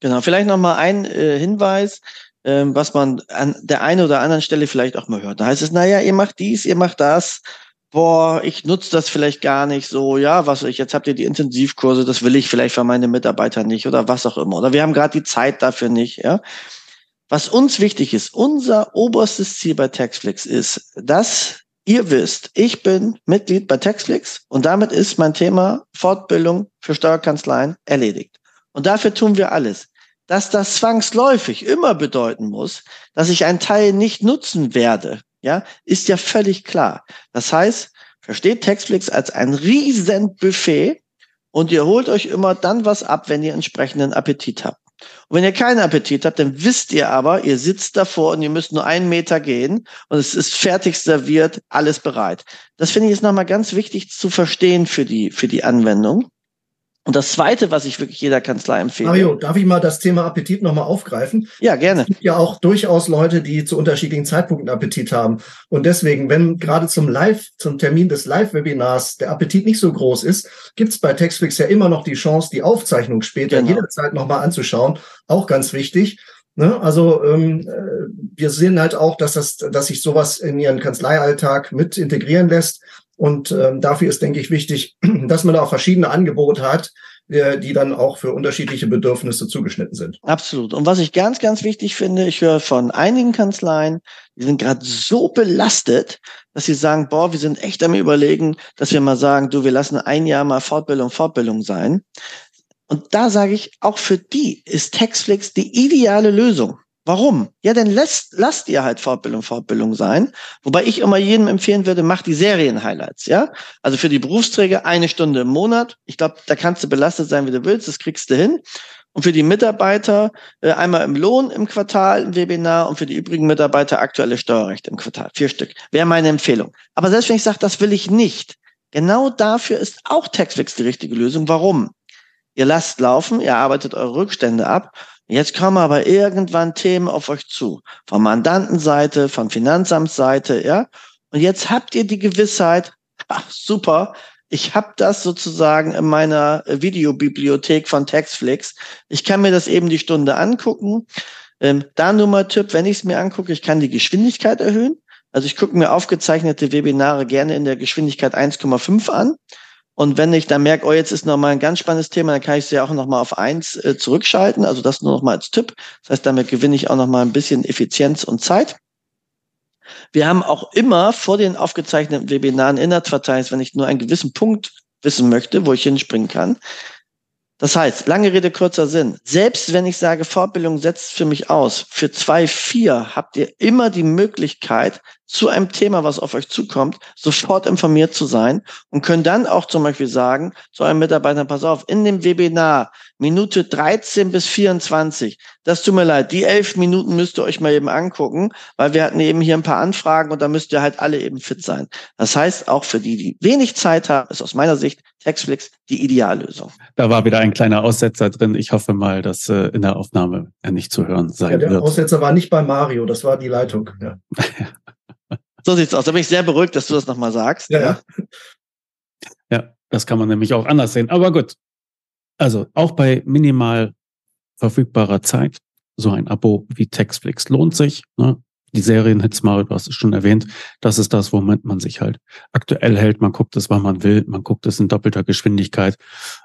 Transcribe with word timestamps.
Genau, 0.00 0.20
vielleicht 0.20 0.46
nochmal 0.46 0.76
ein 0.76 1.06
äh, 1.06 1.38
Hinweis, 1.38 2.02
ähm, 2.44 2.74
was 2.74 2.92
man 2.92 3.22
an 3.28 3.56
der 3.62 3.82
einen 3.82 4.04
oder 4.04 4.20
anderen 4.20 4.42
Stelle 4.42 4.66
vielleicht 4.66 4.98
auch 4.98 5.08
mal 5.08 5.22
hört. 5.22 5.40
Da 5.40 5.46
heißt 5.46 5.62
es, 5.62 5.72
naja, 5.72 6.00
ihr 6.00 6.12
macht 6.12 6.38
dies, 6.38 6.66
ihr 6.66 6.76
macht 6.76 7.00
das 7.00 7.40
boah, 7.94 8.42
ich 8.42 8.64
nutze 8.64 8.90
das 8.90 9.08
vielleicht 9.08 9.40
gar 9.40 9.66
nicht 9.66 9.88
so, 9.88 10.18
ja, 10.18 10.48
was 10.48 10.64
ich, 10.64 10.78
jetzt 10.78 10.94
habt 10.94 11.06
ihr 11.06 11.14
die 11.14 11.24
Intensivkurse, 11.24 12.04
das 12.04 12.24
will 12.24 12.34
ich 12.34 12.48
vielleicht 12.48 12.74
für 12.74 12.82
meine 12.82 13.06
Mitarbeiter 13.06 13.62
nicht 13.62 13.86
oder 13.86 14.08
was 14.08 14.26
auch 14.26 14.36
immer. 14.36 14.56
Oder 14.56 14.72
wir 14.72 14.82
haben 14.82 14.92
gerade 14.92 15.16
die 15.16 15.22
Zeit 15.22 15.62
dafür 15.62 15.88
nicht, 15.88 16.18
ja. 16.18 16.42
Was 17.28 17.48
uns 17.48 17.78
wichtig 17.78 18.12
ist, 18.12 18.34
unser 18.34 18.96
oberstes 18.96 19.60
Ziel 19.60 19.76
bei 19.76 19.86
Taxflix 19.86 20.44
ist, 20.44 20.90
dass 20.96 21.60
ihr 21.84 22.10
wisst, 22.10 22.50
ich 22.54 22.82
bin 22.82 23.20
Mitglied 23.26 23.68
bei 23.68 23.76
Taxflix 23.76 24.42
und 24.48 24.66
damit 24.66 24.90
ist 24.90 25.16
mein 25.18 25.32
Thema 25.32 25.84
Fortbildung 25.96 26.66
für 26.80 26.96
Steuerkanzleien 26.96 27.76
erledigt. 27.84 28.40
Und 28.72 28.86
dafür 28.86 29.14
tun 29.14 29.36
wir 29.36 29.52
alles. 29.52 29.86
Dass 30.26 30.50
das 30.50 30.76
zwangsläufig 30.76 31.64
immer 31.64 31.94
bedeuten 31.94 32.48
muss, 32.48 32.82
dass 33.14 33.28
ich 33.28 33.44
einen 33.44 33.60
Teil 33.60 33.92
nicht 33.92 34.24
nutzen 34.24 34.74
werde, 34.74 35.20
ja, 35.44 35.62
ist 35.84 36.08
ja 36.08 36.16
völlig 36.16 36.64
klar. 36.64 37.04
Das 37.32 37.52
heißt, 37.52 37.90
versteht 38.20 38.62
Textflix 38.62 39.10
als 39.10 39.30
ein 39.30 39.52
riesen 39.52 40.34
Buffet 40.36 41.02
und 41.50 41.70
ihr 41.70 41.84
holt 41.84 42.08
euch 42.08 42.26
immer 42.26 42.54
dann 42.54 42.86
was 42.86 43.02
ab, 43.02 43.28
wenn 43.28 43.42
ihr 43.42 43.52
entsprechenden 43.52 44.14
Appetit 44.14 44.64
habt. 44.64 44.80
Und 45.28 45.36
wenn 45.36 45.44
ihr 45.44 45.52
keinen 45.52 45.80
Appetit 45.80 46.24
habt, 46.24 46.38
dann 46.38 46.64
wisst 46.64 46.92
ihr 46.92 47.10
aber, 47.10 47.44
ihr 47.44 47.58
sitzt 47.58 47.98
davor 47.98 48.32
und 48.32 48.40
ihr 48.40 48.48
müsst 48.48 48.72
nur 48.72 48.86
einen 48.86 49.10
Meter 49.10 49.38
gehen 49.38 49.86
und 50.08 50.18
es 50.18 50.34
ist 50.34 50.54
fertig 50.54 50.98
serviert, 50.98 51.60
alles 51.68 52.00
bereit. 52.00 52.44
Das 52.78 52.90
finde 52.90 53.08
ich 53.08 53.12
ist 53.12 53.22
nochmal 53.22 53.44
ganz 53.44 53.74
wichtig 53.74 54.10
zu 54.10 54.30
verstehen 54.30 54.86
für 54.86 55.04
die, 55.04 55.30
für 55.30 55.48
die 55.48 55.62
Anwendung. 55.62 56.28
Und 57.06 57.16
das 57.16 57.32
Zweite, 57.32 57.70
was 57.70 57.84
ich 57.84 58.00
wirklich 58.00 58.18
jeder 58.20 58.40
Kanzlei 58.40 58.80
empfehle. 58.80 59.08
Mario, 59.08 59.34
darf 59.34 59.56
ich 59.56 59.66
mal 59.66 59.78
das 59.78 59.98
Thema 59.98 60.24
Appetit 60.24 60.62
nochmal 60.62 60.84
aufgreifen? 60.84 61.48
Ja, 61.60 61.76
gerne. 61.76 62.02
Es 62.02 62.06
gibt 62.06 62.22
ja 62.22 62.38
auch 62.38 62.58
durchaus 62.60 63.08
Leute, 63.08 63.42
die 63.42 63.66
zu 63.66 63.76
unterschiedlichen 63.76 64.24
Zeitpunkten 64.24 64.70
Appetit 64.70 65.12
haben. 65.12 65.38
Und 65.68 65.84
deswegen, 65.84 66.30
wenn 66.30 66.56
gerade 66.56 66.88
zum 66.88 67.10
Live, 67.10 67.48
zum 67.58 67.76
Termin 67.76 68.08
des 68.08 68.24
Live-Webinars 68.24 69.16
der 69.16 69.30
Appetit 69.30 69.66
nicht 69.66 69.80
so 69.80 69.92
groß 69.92 70.24
ist, 70.24 70.48
gibt 70.76 70.92
es 70.92 70.98
bei 70.98 71.12
Textflix 71.12 71.58
ja 71.58 71.66
immer 71.66 71.90
noch 71.90 72.04
die 72.04 72.14
Chance, 72.14 72.48
die 72.50 72.62
Aufzeichnung 72.62 73.20
später 73.20 73.58
genau. 73.58 73.68
jederzeit 73.68 74.14
nochmal 74.14 74.42
anzuschauen. 74.42 74.98
Auch 75.26 75.46
ganz 75.46 75.74
wichtig. 75.74 76.18
Ne? 76.56 76.80
Also 76.80 77.24
ähm, 77.24 77.68
äh, 77.68 78.06
wir 78.36 78.50
sehen 78.50 78.78
halt 78.78 78.94
auch, 78.94 79.16
dass 79.16 79.32
das, 79.32 79.56
dass 79.56 79.88
sich 79.88 80.02
sowas 80.02 80.38
in 80.38 80.58
ihren 80.58 80.78
Kanzleialltag 80.78 81.72
mit 81.72 81.98
integrieren 81.98 82.48
lässt. 82.48 82.82
Und 83.16 83.52
ähm, 83.52 83.80
dafür 83.80 84.08
ist, 84.08 84.22
denke 84.22 84.40
ich, 84.40 84.50
wichtig, 84.50 84.96
dass 85.26 85.44
man 85.44 85.54
da 85.54 85.62
auch 85.62 85.68
verschiedene 85.68 86.10
Angebote 86.10 86.62
hat, 86.62 86.90
äh, 87.28 87.58
die 87.58 87.72
dann 87.72 87.94
auch 87.94 88.18
für 88.18 88.34
unterschiedliche 88.34 88.86
Bedürfnisse 88.86 89.48
zugeschnitten 89.48 89.94
sind. 89.94 90.18
Absolut. 90.22 90.74
Und 90.74 90.84
was 90.84 90.98
ich 90.98 91.12
ganz, 91.12 91.38
ganz 91.38 91.62
wichtig 91.62 91.94
finde, 91.94 92.26
ich 92.26 92.40
höre 92.40 92.60
von 92.60 92.90
einigen 92.90 93.32
Kanzleien, 93.32 94.00
die 94.36 94.44
sind 94.44 94.60
gerade 94.60 94.84
so 94.84 95.28
belastet, 95.28 96.18
dass 96.52 96.66
sie 96.66 96.74
sagen, 96.74 97.08
boah, 97.08 97.32
wir 97.32 97.38
sind 97.38 97.62
echt 97.62 97.82
am 97.82 97.94
überlegen, 97.94 98.56
dass 98.76 98.92
wir 98.92 99.00
mal 99.00 99.16
sagen, 99.16 99.48
du, 99.48 99.64
wir 99.64 99.70
lassen 99.70 99.96
ein 99.96 100.26
Jahr 100.26 100.44
mal 100.44 100.60
Fortbildung, 100.60 101.10
Fortbildung 101.10 101.62
sein. 101.62 102.02
Und 102.88 103.14
da 103.14 103.30
sage 103.30 103.54
ich, 103.54 103.72
auch 103.80 103.96
für 103.96 104.18
die 104.18 104.62
ist 104.66 104.94
Textflix 104.94 105.54
die 105.54 105.84
ideale 105.86 106.30
Lösung. 106.30 106.78
Warum? 107.06 107.50
Ja, 107.62 107.74
dann 107.74 107.86
lasst, 107.86 108.32
lasst 108.32 108.68
ihr 108.68 108.82
halt 108.82 108.98
Fortbildung, 108.98 109.42
Fortbildung 109.42 109.94
sein. 109.94 110.32
Wobei 110.62 110.84
ich 110.84 111.00
immer 111.00 111.18
jedem 111.18 111.48
empfehlen 111.48 111.84
würde, 111.84 112.02
mach 112.02 112.22
die 112.22 112.32
Serien-Highlights, 112.32 113.26
ja? 113.26 113.52
Also 113.82 113.98
für 113.98 114.08
die 114.08 114.18
Berufsträger 114.18 114.86
eine 114.86 115.08
Stunde 115.08 115.42
im 115.42 115.48
Monat. 115.48 115.96
Ich 116.06 116.16
glaube, 116.16 116.36
da 116.46 116.56
kannst 116.56 116.82
du 116.82 116.88
belastet 116.88 117.28
sein, 117.28 117.46
wie 117.46 117.50
du 117.50 117.62
willst. 117.64 117.88
Das 117.88 117.98
kriegst 117.98 118.30
du 118.30 118.36
hin. 118.36 118.60
Und 119.12 119.22
für 119.22 119.32
die 119.32 119.42
Mitarbeiter 119.42 120.32
äh, 120.60 120.72
einmal 120.72 121.02
im 121.02 121.14
Lohn 121.14 121.50
im 121.50 121.68
Quartal 121.68 122.22
ein 122.22 122.34
Webinar 122.34 122.88
und 122.88 122.96
für 122.96 123.06
die 123.06 123.14
übrigen 123.14 123.46
Mitarbeiter 123.46 124.00
aktuelle 124.00 124.38
Steuerrecht 124.38 124.88
im 124.88 124.96
Quartal. 124.96 125.30
Vier 125.34 125.48
Stück. 125.50 125.72
Wäre 125.92 126.06
meine 126.06 126.28
Empfehlung. 126.28 126.74
Aber 126.94 127.10
selbst 127.10 127.28
wenn 127.28 127.36
ich 127.36 127.44
sage, 127.44 127.58
das 127.60 127.80
will 127.80 127.92
ich 127.92 128.10
nicht, 128.10 128.56
genau 128.90 129.30
dafür 129.30 129.78
ist 129.78 130.00
auch 130.04 130.26
Textfix 130.26 130.74
die 130.74 130.82
richtige 130.82 131.14
Lösung. 131.14 131.48
Warum? 131.48 131.90
Ihr 132.54 132.66
lasst 132.66 133.00
laufen, 133.00 133.40
ihr 133.40 133.56
arbeitet 133.56 133.94
eure 133.94 134.14
Rückstände 134.14 134.66
ab 134.66 134.92
Jetzt 135.26 135.56
kommen 135.56 135.78
aber 135.78 136.06
irgendwann 136.06 136.74
Themen 136.74 137.08
auf 137.08 137.28
euch 137.28 137.48
zu. 137.48 137.80
Von 138.06 138.22
Mandantenseite, 138.22 139.28
von 139.28 139.48
Finanzamtsseite, 139.48 140.62
ja. 140.64 140.88
Und 141.30 141.40
jetzt 141.40 141.70
habt 141.70 141.94
ihr 141.94 142.06
die 142.06 142.18
Gewissheit, 142.18 142.92
ach, 143.28 143.48
super, 143.50 144.14
ich 144.50 144.74
habe 144.74 144.92
das 144.96 145.22
sozusagen 145.22 145.92
in 145.92 146.04
meiner 146.04 146.62
Videobibliothek 146.66 147.88
von 147.88 148.06
Textflix. 148.06 148.74
Ich 149.08 149.24
kann 149.24 149.40
mir 149.40 149.50
das 149.50 149.66
eben 149.66 149.88
die 149.88 149.98
Stunde 149.98 150.36
angucken. 150.36 151.06
Ähm, 151.60 151.84
da 151.94 152.12
nur 152.12 152.26
mal 152.26 152.46
Tipp, 152.46 152.72
wenn 152.74 152.86
ich 152.86 152.98
es 152.98 153.04
mir 153.04 153.18
angucke, 153.18 153.52
ich 153.52 153.62
kann 153.62 153.80
die 153.80 153.88
Geschwindigkeit 153.88 154.60
erhöhen. 154.60 155.00
Also 155.32 155.46
ich 155.46 155.56
gucke 155.56 155.76
mir 155.76 155.90
aufgezeichnete 155.90 156.70
Webinare 156.70 157.26
gerne 157.26 157.56
in 157.56 157.64
der 157.64 157.76
Geschwindigkeit 157.76 158.36
1,5 158.36 159.10
an. 159.10 159.34
Und 159.94 160.18
wenn 160.18 160.32
ich 160.32 160.46
dann 160.46 160.62
merke, 160.62 160.86
oh, 160.86 160.92
jetzt 160.92 161.12
ist 161.12 161.24
nochmal 161.24 161.52
ein 161.52 161.60
ganz 161.60 161.78
spannendes 161.78 162.10
Thema, 162.10 162.32
dann 162.32 162.40
kann 162.40 162.58
ich 162.58 162.66
sie 162.66 162.80
auch 162.80 162.90
nochmal 162.90 163.20
auf 163.20 163.38
eins 163.38 163.76
äh, 163.76 163.96
zurückschalten. 163.96 164.64
Also 164.64 164.82
das 164.82 165.02
nur 165.02 165.12
nochmal 165.12 165.36
als 165.36 165.50
Tipp. 165.50 165.74
Das 166.02 166.10
heißt, 166.10 166.26
damit 166.26 166.48
gewinne 166.48 166.74
ich 166.74 166.90
auch 166.90 166.96
nochmal 166.96 167.24
ein 167.24 167.32
bisschen 167.32 167.64
Effizienz 167.64 168.24
und 168.24 168.42
Zeit. 168.42 168.76
Wir 170.12 170.26
haben 170.26 170.42
auch 170.42 170.72
immer 170.72 171.12
vor 171.12 171.38
den 171.38 171.56
aufgezeichneten 171.56 172.30
Webinaren 172.30 172.78
Inhaltsverzeichnis, 172.78 173.52
wenn 173.52 173.60
ich 173.60 173.74
nur 173.74 173.86
einen 173.86 173.98
gewissen 173.98 174.32
Punkt 174.32 174.72
wissen 175.02 175.28
möchte, 175.28 175.66
wo 175.66 175.72
ich 175.72 175.82
hinspringen 175.82 176.28
kann. 176.28 176.58
Das 177.58 177.76
heißt, 177.76 178.08
lange 178.08 178.32
Rede, 178.32 178.50
kurzer 178.50 178.88
Sinn. 178.88 179.18
Selbst 179.22 179.72
wenn 179.72 179.86
ich 179.86 179.96
sage, 179.96 180.24
Fortbildung 180.24 180.78
setzt 180.78 181.12
für 181.12 181.24
mich 181.24 181.50
aus, 181.50 181.86
für 181.88 182.10
zwei, 182.10 182.48
vier 182.48 183.14
habt 183.14 183.36
ihr 183.36 183.52
immer 183.58 183.90
die 183.90 184.02
Möglichkeit, 184.02 185.00
zu 185.26 185.48
einem 185.48 185.70
Thema, 185.70 186.04
was 186.04 186.18
auf 186.18 186.34
euch 186.34 186.48
zukommt, 186.48 186.98
sofort 187.16 187.66
informiert 187.66 188.14
zu 188.14 188.26
sein 188.26 188.62
und 188.90 189.04
können 189.04 189.22
dann 189.22 189.46
auch 189.46 189.66
zum 189.66 189.82
Beispiel 189.82 190.06
sagen 190.06 190.52
zu 190.72 190.84
einem 190.84 190.98
Mitarbeiter, 190.98 191.44
pass 191.44 191.64
auf, 191.64 191.84
in 191.88 192.04
dem 192.04 192.24
Webinar 192.24 192.92
Minute 193.18 193.64
13 193.64 194.32
bis 194.32 194.46
24, 194.46 195.38
das 195.62 195.82
tut 195.82 195.94
mir 195.94 196.04
leid, 196.04 196.32
die 196.32 196.44
elf 196.44 196.76
Minuten 196.76 197.16
müsst 197.16 197.38
ihr 197.38 197.44
euch 197.44 197.60
mal 197.60 197.72
eben 197.72 197.88
angucken, 197.88 198.50
weil 198.76 198.92
wir 198.92 199.04
hatten 199.04 199.20
eben 199.20 199.40
hier 199.40 199.54
ein 199.54 199.62
paar 199.62 199.80
Anfragen 199.80 200.30
und 200.30 200.42
da 200.42 200.48
müsst 200.48 200.72
ihr 200.72 200.82
halt 200.82 200.98
alle 200.98 201.20
eben 201.20 201.38
fit 201.38 201.62
sein. 201.62 201.86
Das 202.16 202.36
heißt, 202.36 202.68
auch 202.68 202.84
für 202.84 203.00
die, 203.00 203.16
die 203.16 203.36
wenig 203.40 203.76
Zeit 203.76 204.08
haben, 204.08 204.28
ist 204.30 204.42
aus 204.42 204.54
meiner 204.54 204.76
Sicht 204.76 205.00
Textflix 205.22 205.70
die 205.88 206.04
Ideallösung. 206.04 206.70
Da 206.96 207.08
war 207.08 207.24
wieder 207.24 207.38
ein 207.38 207.54
kleiner 207.54 207.82
Aussetzer 207.82 208.30
drin. 208.30 208.54
Ich 208.54 208.72
hoffe 208.72 208.92
mal, 208.92 209.22
dass 209.22 209.48
äh, 209.48 209.68
in 209.68 209.82
der 209.82 209.96
Aufnahme 209.96 210.52
äh, 210.62 210.70
nicht 210.70 210.92
zu 210.92 211.06
hören 211.06 211.30
sein 211.30 211.52
ja, 211.52 211.58
der 211.58 211.70
wird. 211.70 211.82
Aussetzer 211.82 212.20
war 212.20 212.32
nicht 212.32 212.50
bei 212.50 212.62
Mario, 212.62 213.06
das 213.06 213.24
war 213.24 213.38
die 213.38 213.48
Leitung. 213.48 213.90
Ja. 214.00 214.18
So 215.64 215.76
sieht's 215.76 215.94
aus. 215.94 216.04
Da 216.04 216.12
bin 216.12 216.20
ich 216.20 216.28
sehr 216.28 216.42
beruhigt, 216.42 216.76
dass 216.76 216.86
du 216.86 216.94
das 216.94 217.06
nochmal 217.06 217.32
sagst. 217.32 217.70
Ja. 217.70 217.80
ja. 217.80 218.00
Ja, 219.50 219.74
das 219.90 220.06
kann 220.06 220.18
man 220.18 220.28
nämlich 220.28 220.52
auch 220.54 220.66
anders 220.66 220.92
sehen. 220.92 221.10
Aber 221.10 221.32
gut. 221.32 221.54
Also 222.36 222.66
auch 222.74 222.92
bei 222.92 223.22
minimal 223.24 223.92
verfügbarer 224.56 225.22
Zeit, 225.22 225.58
so 225.96 226.10
ein 226.10 226.26
Abo 226.26 226.66
wie 226.74 226.88
Textflix 226.88 227.48
lohnt 227.48 227.76
sich. 227.76 228.02
Ne? 228.16 228.42
Die 228.74 228.80
Serienhits, 228.80 229.44
Mario, 229.44 229.62
du 229.64 229.74
hast 229.74 229.86
es 229.86 229.94
schon 229.94 230.12
erwähnt, 230.12 230.48
das 230.80 230.98
ist 230.98 231.12
das, 231.12 231.32
womit 231.32 231.64
man 231.64 231.78
sich 231.78 232.00
halt 232.00 232.18
aktuell 232.52 232.98
hält. 232.98 233.20
Man 233.20 233.30
guckt 233.30 233.54
es, 233.54 233.70
wann 233.70 233.82
man 233.82 234.02
will. 234.02 234.24
Man 234.26 234.42
guckt 234.42 234.66
es 234.66 234.80
in 234.80 234.88
doppelter 234.88 235.22
Geschwindigkeit. 235.22 235.96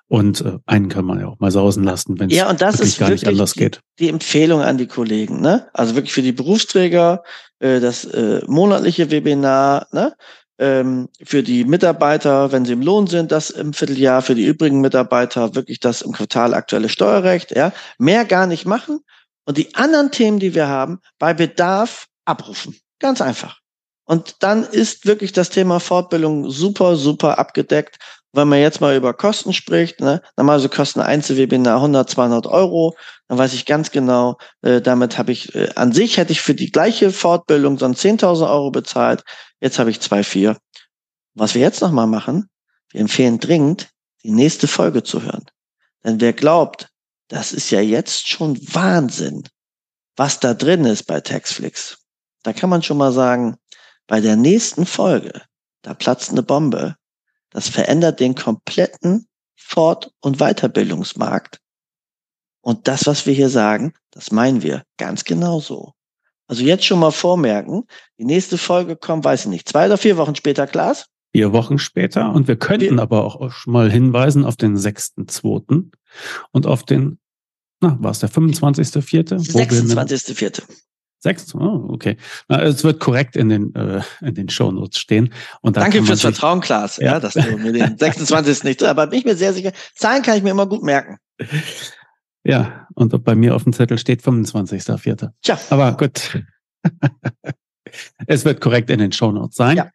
Und 0.07 0.41
äh, 0.41 0.59
einen 0.67 0.89
kann 0.89 1.05
man 1.05 1.19
ja 1.19 1.27
auch 1.27 1.39
mal 1.39 1.49
sausen 1.49 1.83
lassen, 1.83 2.19
wenn 2.19 2.29
es 2.29 2.35
ja, 2.35 2.47
und 2.47 2.61
das 2.61 2.75
wirklich 2.75 2.89
ist 2.89 2.99
gar 2.99 3.09
nicht 3.09 3.27
anders 3.27 3.53
die, 3.53 3.59
geht. 3.61 3.81
Die 3.97 4.09
Empfehlung 4.09 4.61
an 4.61 4.77
die 4.77 4.85
Kollegen, 4.85 5.41
ne? 5.41 5.69
Also 5.73 5.95
wirklich 5.95 6.13
für 6.13 6.21
die 6.21 6.31
Berufsträger, 6.31 7.23
äh, 7.59 7.79
das 7.79 8.05
äh, 8.05 8.41
monatliche 8.47 9.11
Webinar, 9.11 9.87
ne? 9.91 10.15
Ähm, 10.61 11.07
für 11.23 11.41
die 11.41 11.63
Mitarbeiter, 11.63 12.51
wenn 12.51 12.65
sie 12.65 12.73
im 12.73 12.81
Lohn 12.81 13.07
sind, 13.07 13.31
das 13.31 13.49
im 13.49 13.71
Vierteljahr, 13.71 14.21
für 14.21 14.35
die 14.35 14.45
übrigen 14.45 14.81
Mitarbeiter 14.81 15.55
wirklich 15.55 15.79
das 15.79 16.01
im 16.01 16.11
Quartal 16.11 16.53
aktuelle 16.53 16.89
Steuerrecht, 16.89 17.51
ja, 17.55 17.71
mehr 17.97 18.25
gar 18.25 18.45
nicht 18.45 18.65
machen 18.65 18.99
und 19.45 19.57
die 19.57 19.73
anderen 19.75 20.11
Themen, 20.11 20.39
die 20.39 20.53
wir 20.53 20.67
haben, 20.67 20.99
bei 21.17 21.33
Bedarf 21.33 22.07
abrufen. 22.25 22.75
Ganz 22.99 23.21
einfach. 23.21 23.59
Und 24.03 24.37
dann 24.39 24.63
ist 24.63 25.05
wirklich 25.05 25.33
das 25.33 25.49
Thema 25.49 25.79
Fortbildung 25.79 26.49
super, 26.49 26.95
super 26.95 27.39
abgedeckt. 27.39 27.99
Wenn 28.31 28.47
man 28.47 28.59
jetzt 28.59 28.79
mal 28.79 28.95
über 28.95 29.13
Kosten 29.13 29.53
spricht, 29.53 30.01
ne, 30.01 30.21
normalerweise 30.37 30.69
kosten 30.69 30.99
Einzelwebinar 30.99 31.77
100, 31.77 32.09
200 32.09 32.45
Euro, 32.45 32.95
dann 33.27 33.39
weiß 33.39 33.53
ich 33.53 33.65
ganz 33.65 33.89
genau, 33.89 34.37
äh, 34.61 34.81
damit 34.81 35.17
habe 35.17 35.31
ich, 35.31 35.55
äh, 35.55 35.69
an 35.75 35.91
sich 35.91 36.17
hätte 36.17 36.31
ich 36.31 36.41
für 36.41 36.53
die 36.53 36.71
gleiche 36.71 37.11
Fortbildung 37.11 37.79
sonst 37.79 38.01
10.000 38.01 38.47
Euro 38.47 38.69
bezahlt, 38.69 39.23
jetzt 39.59 39.79
habe 39.79 39.89
ich 39.89 39.99
2,4. 39.99 40.57
Was 41.33 41.55
wir 41.55 41.61
jetzt 41.61 41.81
nochmal 41.81 42.07
machen, 42.07 42.49
wir 42.91 43.01
empfehlen 43.01 43.39
dringend, 43.39 43.89
die 44.23 44.31
nächste 44.31 44.67
Folge 44.67 45.03
zu 45.03 45.23
hören. 45.23 45.45
Denn 46.03 46.21
wer 46.21 46.33
glaubt, 46.33 46.89
das 47.29 47.51
ist 47.51 47.69
ja 47.71 47.81
jetzt 47.81 48.27
schon 48.27 48.59
Wahnsinn, 48.73 49.43
was 50.15 50.39
da 50.39 50.53
drin 50.53 50.85
ist 50.85 51.03
bei 51.03 51.21
Taxflix. 51.21 51.97
Da 52.43 52.53
kann 52.53 52.69
man 52.69 52.83
schon 52.83 52.97
mal 52.97 53.11
sagen, 53.11 53.57
bei 54.07 54.21
der 54.21 54.35
nächsten 54.35 54.85
Folge, 54.85 55.41
da 55.81 55.93
platzt 55.93 56.31
eine 56.31 56.43
Bombe. 56.43 56.95
Das 57.51 57.69
verändert 57.69 58.19
den 58.19 58.35
kompletten 58.35 59.27
Fort- 59.55 60.11
und 60.21 60.37
Weiterbildungsmarkt. 60.37 61.59
Und 62.61 62.87
das, 62.87 63.07
was 63.07 63.25
wir 63.25 63.33
hier 63.33 63.49
sagen, 63.49 63.93
das 64.11 64.31
meinen 64.31 64.61
wir 64.61 64.83
ganz 64.97 65.23
genau 65.23 65.59
so. 65.59 65.93
Also 66.47 66.63
jetzt 66.63 66.85
schon 66.85 66.99
mal 66.99 67.11
vormerken, 67.11 67.83
die 68.17 68.25
nächste 68.25 68.57
Folge 68.57 68.95
kommt, 68.95 69.23
weiß 69.23 69.41
ich 69.41 69.51
nicht, 69.51 69.69
zwei 69.69 69.85
oder 69.85 69.97
vier 69.97 70.17
Wochen 70.17 70.35
später, 70.35 70.65
Klaas? 70.65 71.05
Vier 71.31 71.53
Wochen 71.53 71.77
später. 71.77 72.31
Und 72.33 72.47
wir 72.47 72.55
könnten 72.55 72.95
wir 72.95 73.03
aber 73.03 73.23
auch 73.23 73.51
schon 73.51 73.73
mal 73.73 73.91
hinweisen 73.91 74.45
auf 74.45 74.57
den 74.57 74.75
6.2. 74.75 75.91
und 76.51 76.65
auf 76.65 76.83
den, 76.83 77.19
na, 77.81 77.97
war 78.01 78.11
es 78.11 78.19
der 78.19 78.31
25.4.? 78.31 79.37
26.4. 79.51 80.63
Sechs? 81.21 81.53
Oh, 81.53 81.87
okay. 81.89 82.15
Na, 82.47 82.61
es 82.61 82.83
wird 82.83 82.99
korrekt 82.99 83.35
in 83.35 83.49
den, 83.49 83.75
äh, 83.75 84.01
in 84.21 84.35
den 84.35 84.49
Shownotes 84.49 84.99
stehen. 84.99 85.33
Und 85.61 85.75
Danke 85.75 86.03
fürs 86.03 86.21
Vertrauen, 86.21 86.61
Klaas, 86.61 86.97
ja. 86.97 87.13
ja, 87.13 87.19
dass 87.19 87.33
du 87.33 87.57
mir 87.57 87.73
den 87.73 87.97
26. 87.99 88.63
nicht, 88.63 88.83
aber 88.83 89.07
bin 89.07 89.19
ich 89.19 89.25
mir 89.25 89.35
sehr 89.35 89.53
sicher. 89.53 89.73
Zahlen 89.95 90.23
kann 90.23 90.37
ich 90.37 90.43
mir 90.43 90.51
immer 90.51 90.67
gut 90.67 90.81
merken. 90.81 91.17
Ja, 92.45 92.87
und 92.95 93.23
bei 93.23 93.35
mir 93.35 93.55
auf 93.55 93.63
dem 93.63 93.73
Zettel 93.73 93.97
steht 93.97 94.21
25.04. 94.21 95.31
Tja. 95.41 95.59
Aber 95.69 95.97
gut. 95.97 96.41
es 98.27 98.45
wird 98.45 98.61
korrekt 98.61 98.89
in 98.89 98.99
den 98.99 99.11
Shownotes 99.11 99.57
sein. 99.57 99.77
Ja. 99.77 99.91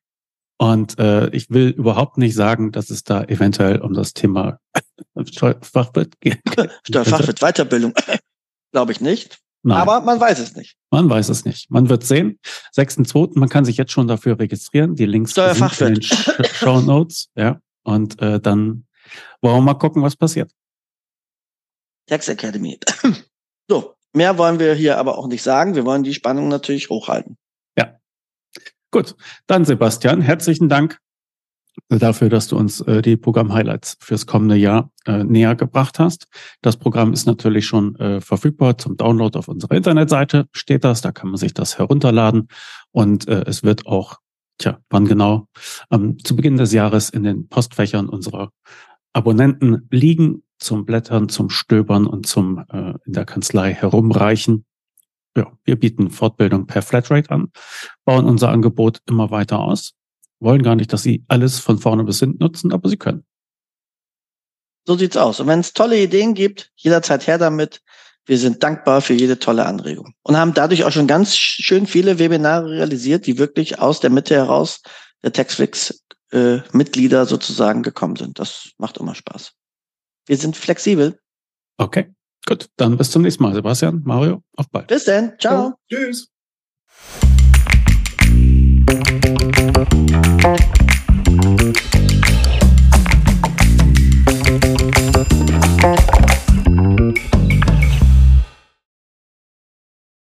Und 0.59 0.99
äh, 0.99 1.31
ich 1.31 1.51
will 1.51 1.71
überhaupt 1.71 2.19
nicht 2.19 2.35
sagen, 2.35 2.71
dass 2.71 2.91
es 2.91 3.03
da 3.03 3.25
eventuell 3.25 3.81
um 3.81 3.93
das 3.93 4.13
Thema 4.13 4.61
Steuerfachwirt 5.25 6.21
geht. 6.21 6.41
Steuerfachwirt 6.87 7.41
Weiterbildung. 7.41 7.95
Glaube 8.73 8.93
ich 8.93 9.01
nicht. 9.01 9.41
Nein. 9.66 9.79
Aber 9.79 10.03
man 10.03 10.20
weiß 10.20 10.38
es 10.40 10.55
nicht. 10.55 10.77
Man 10.90 11.09
weiß 11.09 11.31
es 11.31 11.46
nicht. 11.46 11.70
Man 11.70 11.88
wird 11.88 12.05
sehen. 12.05 12.38
6.2. 12.77 13.38
Man 13.38 13.48
kann 13.48 13.64
sich 13.64 13.79
jetzt 13.79 13.92
schon 13.92 14.07
dafür 14.07 14.38
registrieren. 14.38 14.94
Die 14.94 15.07
Links 15.07 15.35
sind 15.35 15.81
in 15.81 15.94
den 15.94 16.03
Show 16.03 16.81
Notes. 16.83 17.31
Ja. 17.35 17.61
Und 17.83 18.20
äh, 18.20 18.40
dann 18.40 18.87
wollen 19.40 19.57
wir 19.57 19.61
mal 19.62 19.74
gucken, 19.74 20.03
was 20.03 20.16
passiert. 20.16 20.53
Tax 22.07 22.29
Academy. 22.29 22.79
so, 23.68 23.94
mehr 24.12 24.37
wollen 24.37 24.59
wir 24.59 24.74
hier 24.74 24.98
aber 24.98 25.16
auch 25.16 25.29
nicht 25.29 25.42
sagen. 25.42 25.74
Wir 25.74 25.87
wollen 25.87 26.03
die 26.03 26.12
Spannung 26.12 26.48
natürlich 26.48 26.90
hochhalten. 26.90 27.38
Ja. 27.79 27.98
Gut. 28.90 29.16
Dann 29.46 29.64
Sebastian, 29.64 30.20
herzlichen 30.20 30.68
Dank 30.68 30.98
dafür, 31.89 32.29
dass 32.29 32.49
du 32.49 32.57
uns 32.57 32.81
äh, 32.83 33.03
die 33.03 33.17
Programm-Highlights 33.17 33.99
fürs 34.01 34.27
kommende 34.27 34.57
Jahr 34.57 34.91
äh, 35.07 35.25
näher 35.25 35.55
gebracht 35.55 35.99
hast. 35.99 36.27
Das 36.63 36.77
Programm 36.77 37.13
ist 37.13 37.27
natürlich 37.27 37.67
schon 37.67 37.97
äh, 37.97 38.21
verfügbar 38.21 38.79
zum 38.79 38.97
Download 38.97 39.39
auf 39.39 39.49
unserer 39.49 39.73
Internetseite. 39.73 40.47
Steht 40.53 40.85
das, 40.85 41.01
da 41.01 41.13
kann 41.13 41.29
man 41.29 41.37
sich 41.37 41.55
das 41.55 41.79
herunterladen 41.79 42.49
und 42.91 43.29
äh, 43.29 43.45
es 43.47 43.63
wird 43.63 43.87
auch, 43.87 44.19
tja, 44.59 44.79
wann 44.91 45.07
genau, 45.07 45.49
ähm, 45.91 46.19
zu 46.23 46.37
Beginn 46.37 46.57
des 46.57 46.73
Jahres 46.73 47.11
in 47.11 47.23
den 47.23 47.49
Postfächern 47.49 48.09
unserer 48.09 48.51
Abonnenten 49.13 49.87
liegen 49.91 50.43
zum 50.59 50.85
Blättern, 50.85 51.29
zum 51.29 51.51
Stöbern 51.51 52.07
und 52.07 52.27
zum 52.27 52.65
äh, 52.71 52.95
in 53.05 53.13
der 53.13 53.25
Kanzlei 53.25 53.73
herumreichen. 53.73 54.65
Ja, 55.37 55.53
wir 55.65 55.77
bieten 55.77 56.11
Fortbildung 56.11 56.67
per 56.67 56.83
Flatrate 56.83 57.31
an, 57.31 57.51
bauen 58.05 58.25
unser 58.25 58.51
Angebot 58.51 59.01
immer 59.07 59.33
weiter 59.33 59.59
aus 59.59 59.95
wollen 60.40 60.62
gar 60.62 60.77
nicht, 60.77 60.92
dass 60.92 61.03
sie 61.03 61.25
alles 61.29 61.59
von 61.59 61.79
vorne 61.79 62.05
bis 62.05 62.20
hinten 62.20 62.42
nutzen, 62.42 62.73
aber 62.73 62.88
sie 62.88 62.97
können. 62.97 63.25
So 64.87 64.97
sieht's 64.97 65.16
aus. 65.16 65.40
Und 65.40 65.47
wenn 65.47 65.61
es 65.61 65.73
tolle 65.73 65.99
Ideen 66.01 66.35
gibt, 66.35 66.70
jederzeit 66.77 67.27
her 67.27 67.38
damit. 67.38 67.81
Wir 68.27 68.38
sind 68.38 68.62
dankbar 68.62 69.03
für 69.03 69.12
jede 69.12 69.38
tolle 69.38 69.66
Anregung 69.66 70.14
und 70.23 70.38
haben 70.38 70.55
dadurch 70.55 70.85
auch 70.85 70.92
schon 70.92 71.07
ganz 71.07 71.37
schön 71.37 71.87
viele 71.87 72.18
Webinare 72.18 72.70
realisiert, 72.70 73.27
die 73.27 73.37
wirklich 73.37 73.79
aus 73.81 74.01
der 74.01 74.09
Mitte 74.09 74.35
heraus 74.35 74.81
der 75.23 75.33
Textflix-Mitglieder 75.33 77.23
äh, 77.23 77.27
sozusagen 77.27 77.83
gekommen 77.83 78.16
sind. 78.16 78.38
Das 78.38 78.70
macht 78.79 78.97
immer 78.97 79.14
Spaß. 79.14 79.53
Wir 80.27 80.38
sind 80.38 80.57
flexibel. 80.57 81.18
Okay, 81.77 82.14
gut. 82.47 82.70
Dann 82.77 82.97
bis 82.97 83.11
zum 83.11 83.23
nächsten 83.23 83.42
Mal. 83.42 83.53
Sebastian, 83.53 84.01
Mario, 84.05 84.42
auf 84.57 84.70
bald. 84.70 84.87
Bis 84.87 85.05
dann. 85.05 85.38
Ciao. 85.38 85.75
Ja, 85.90 85.99
tschüss. 85.99 86.34
Thank 95.85 96.13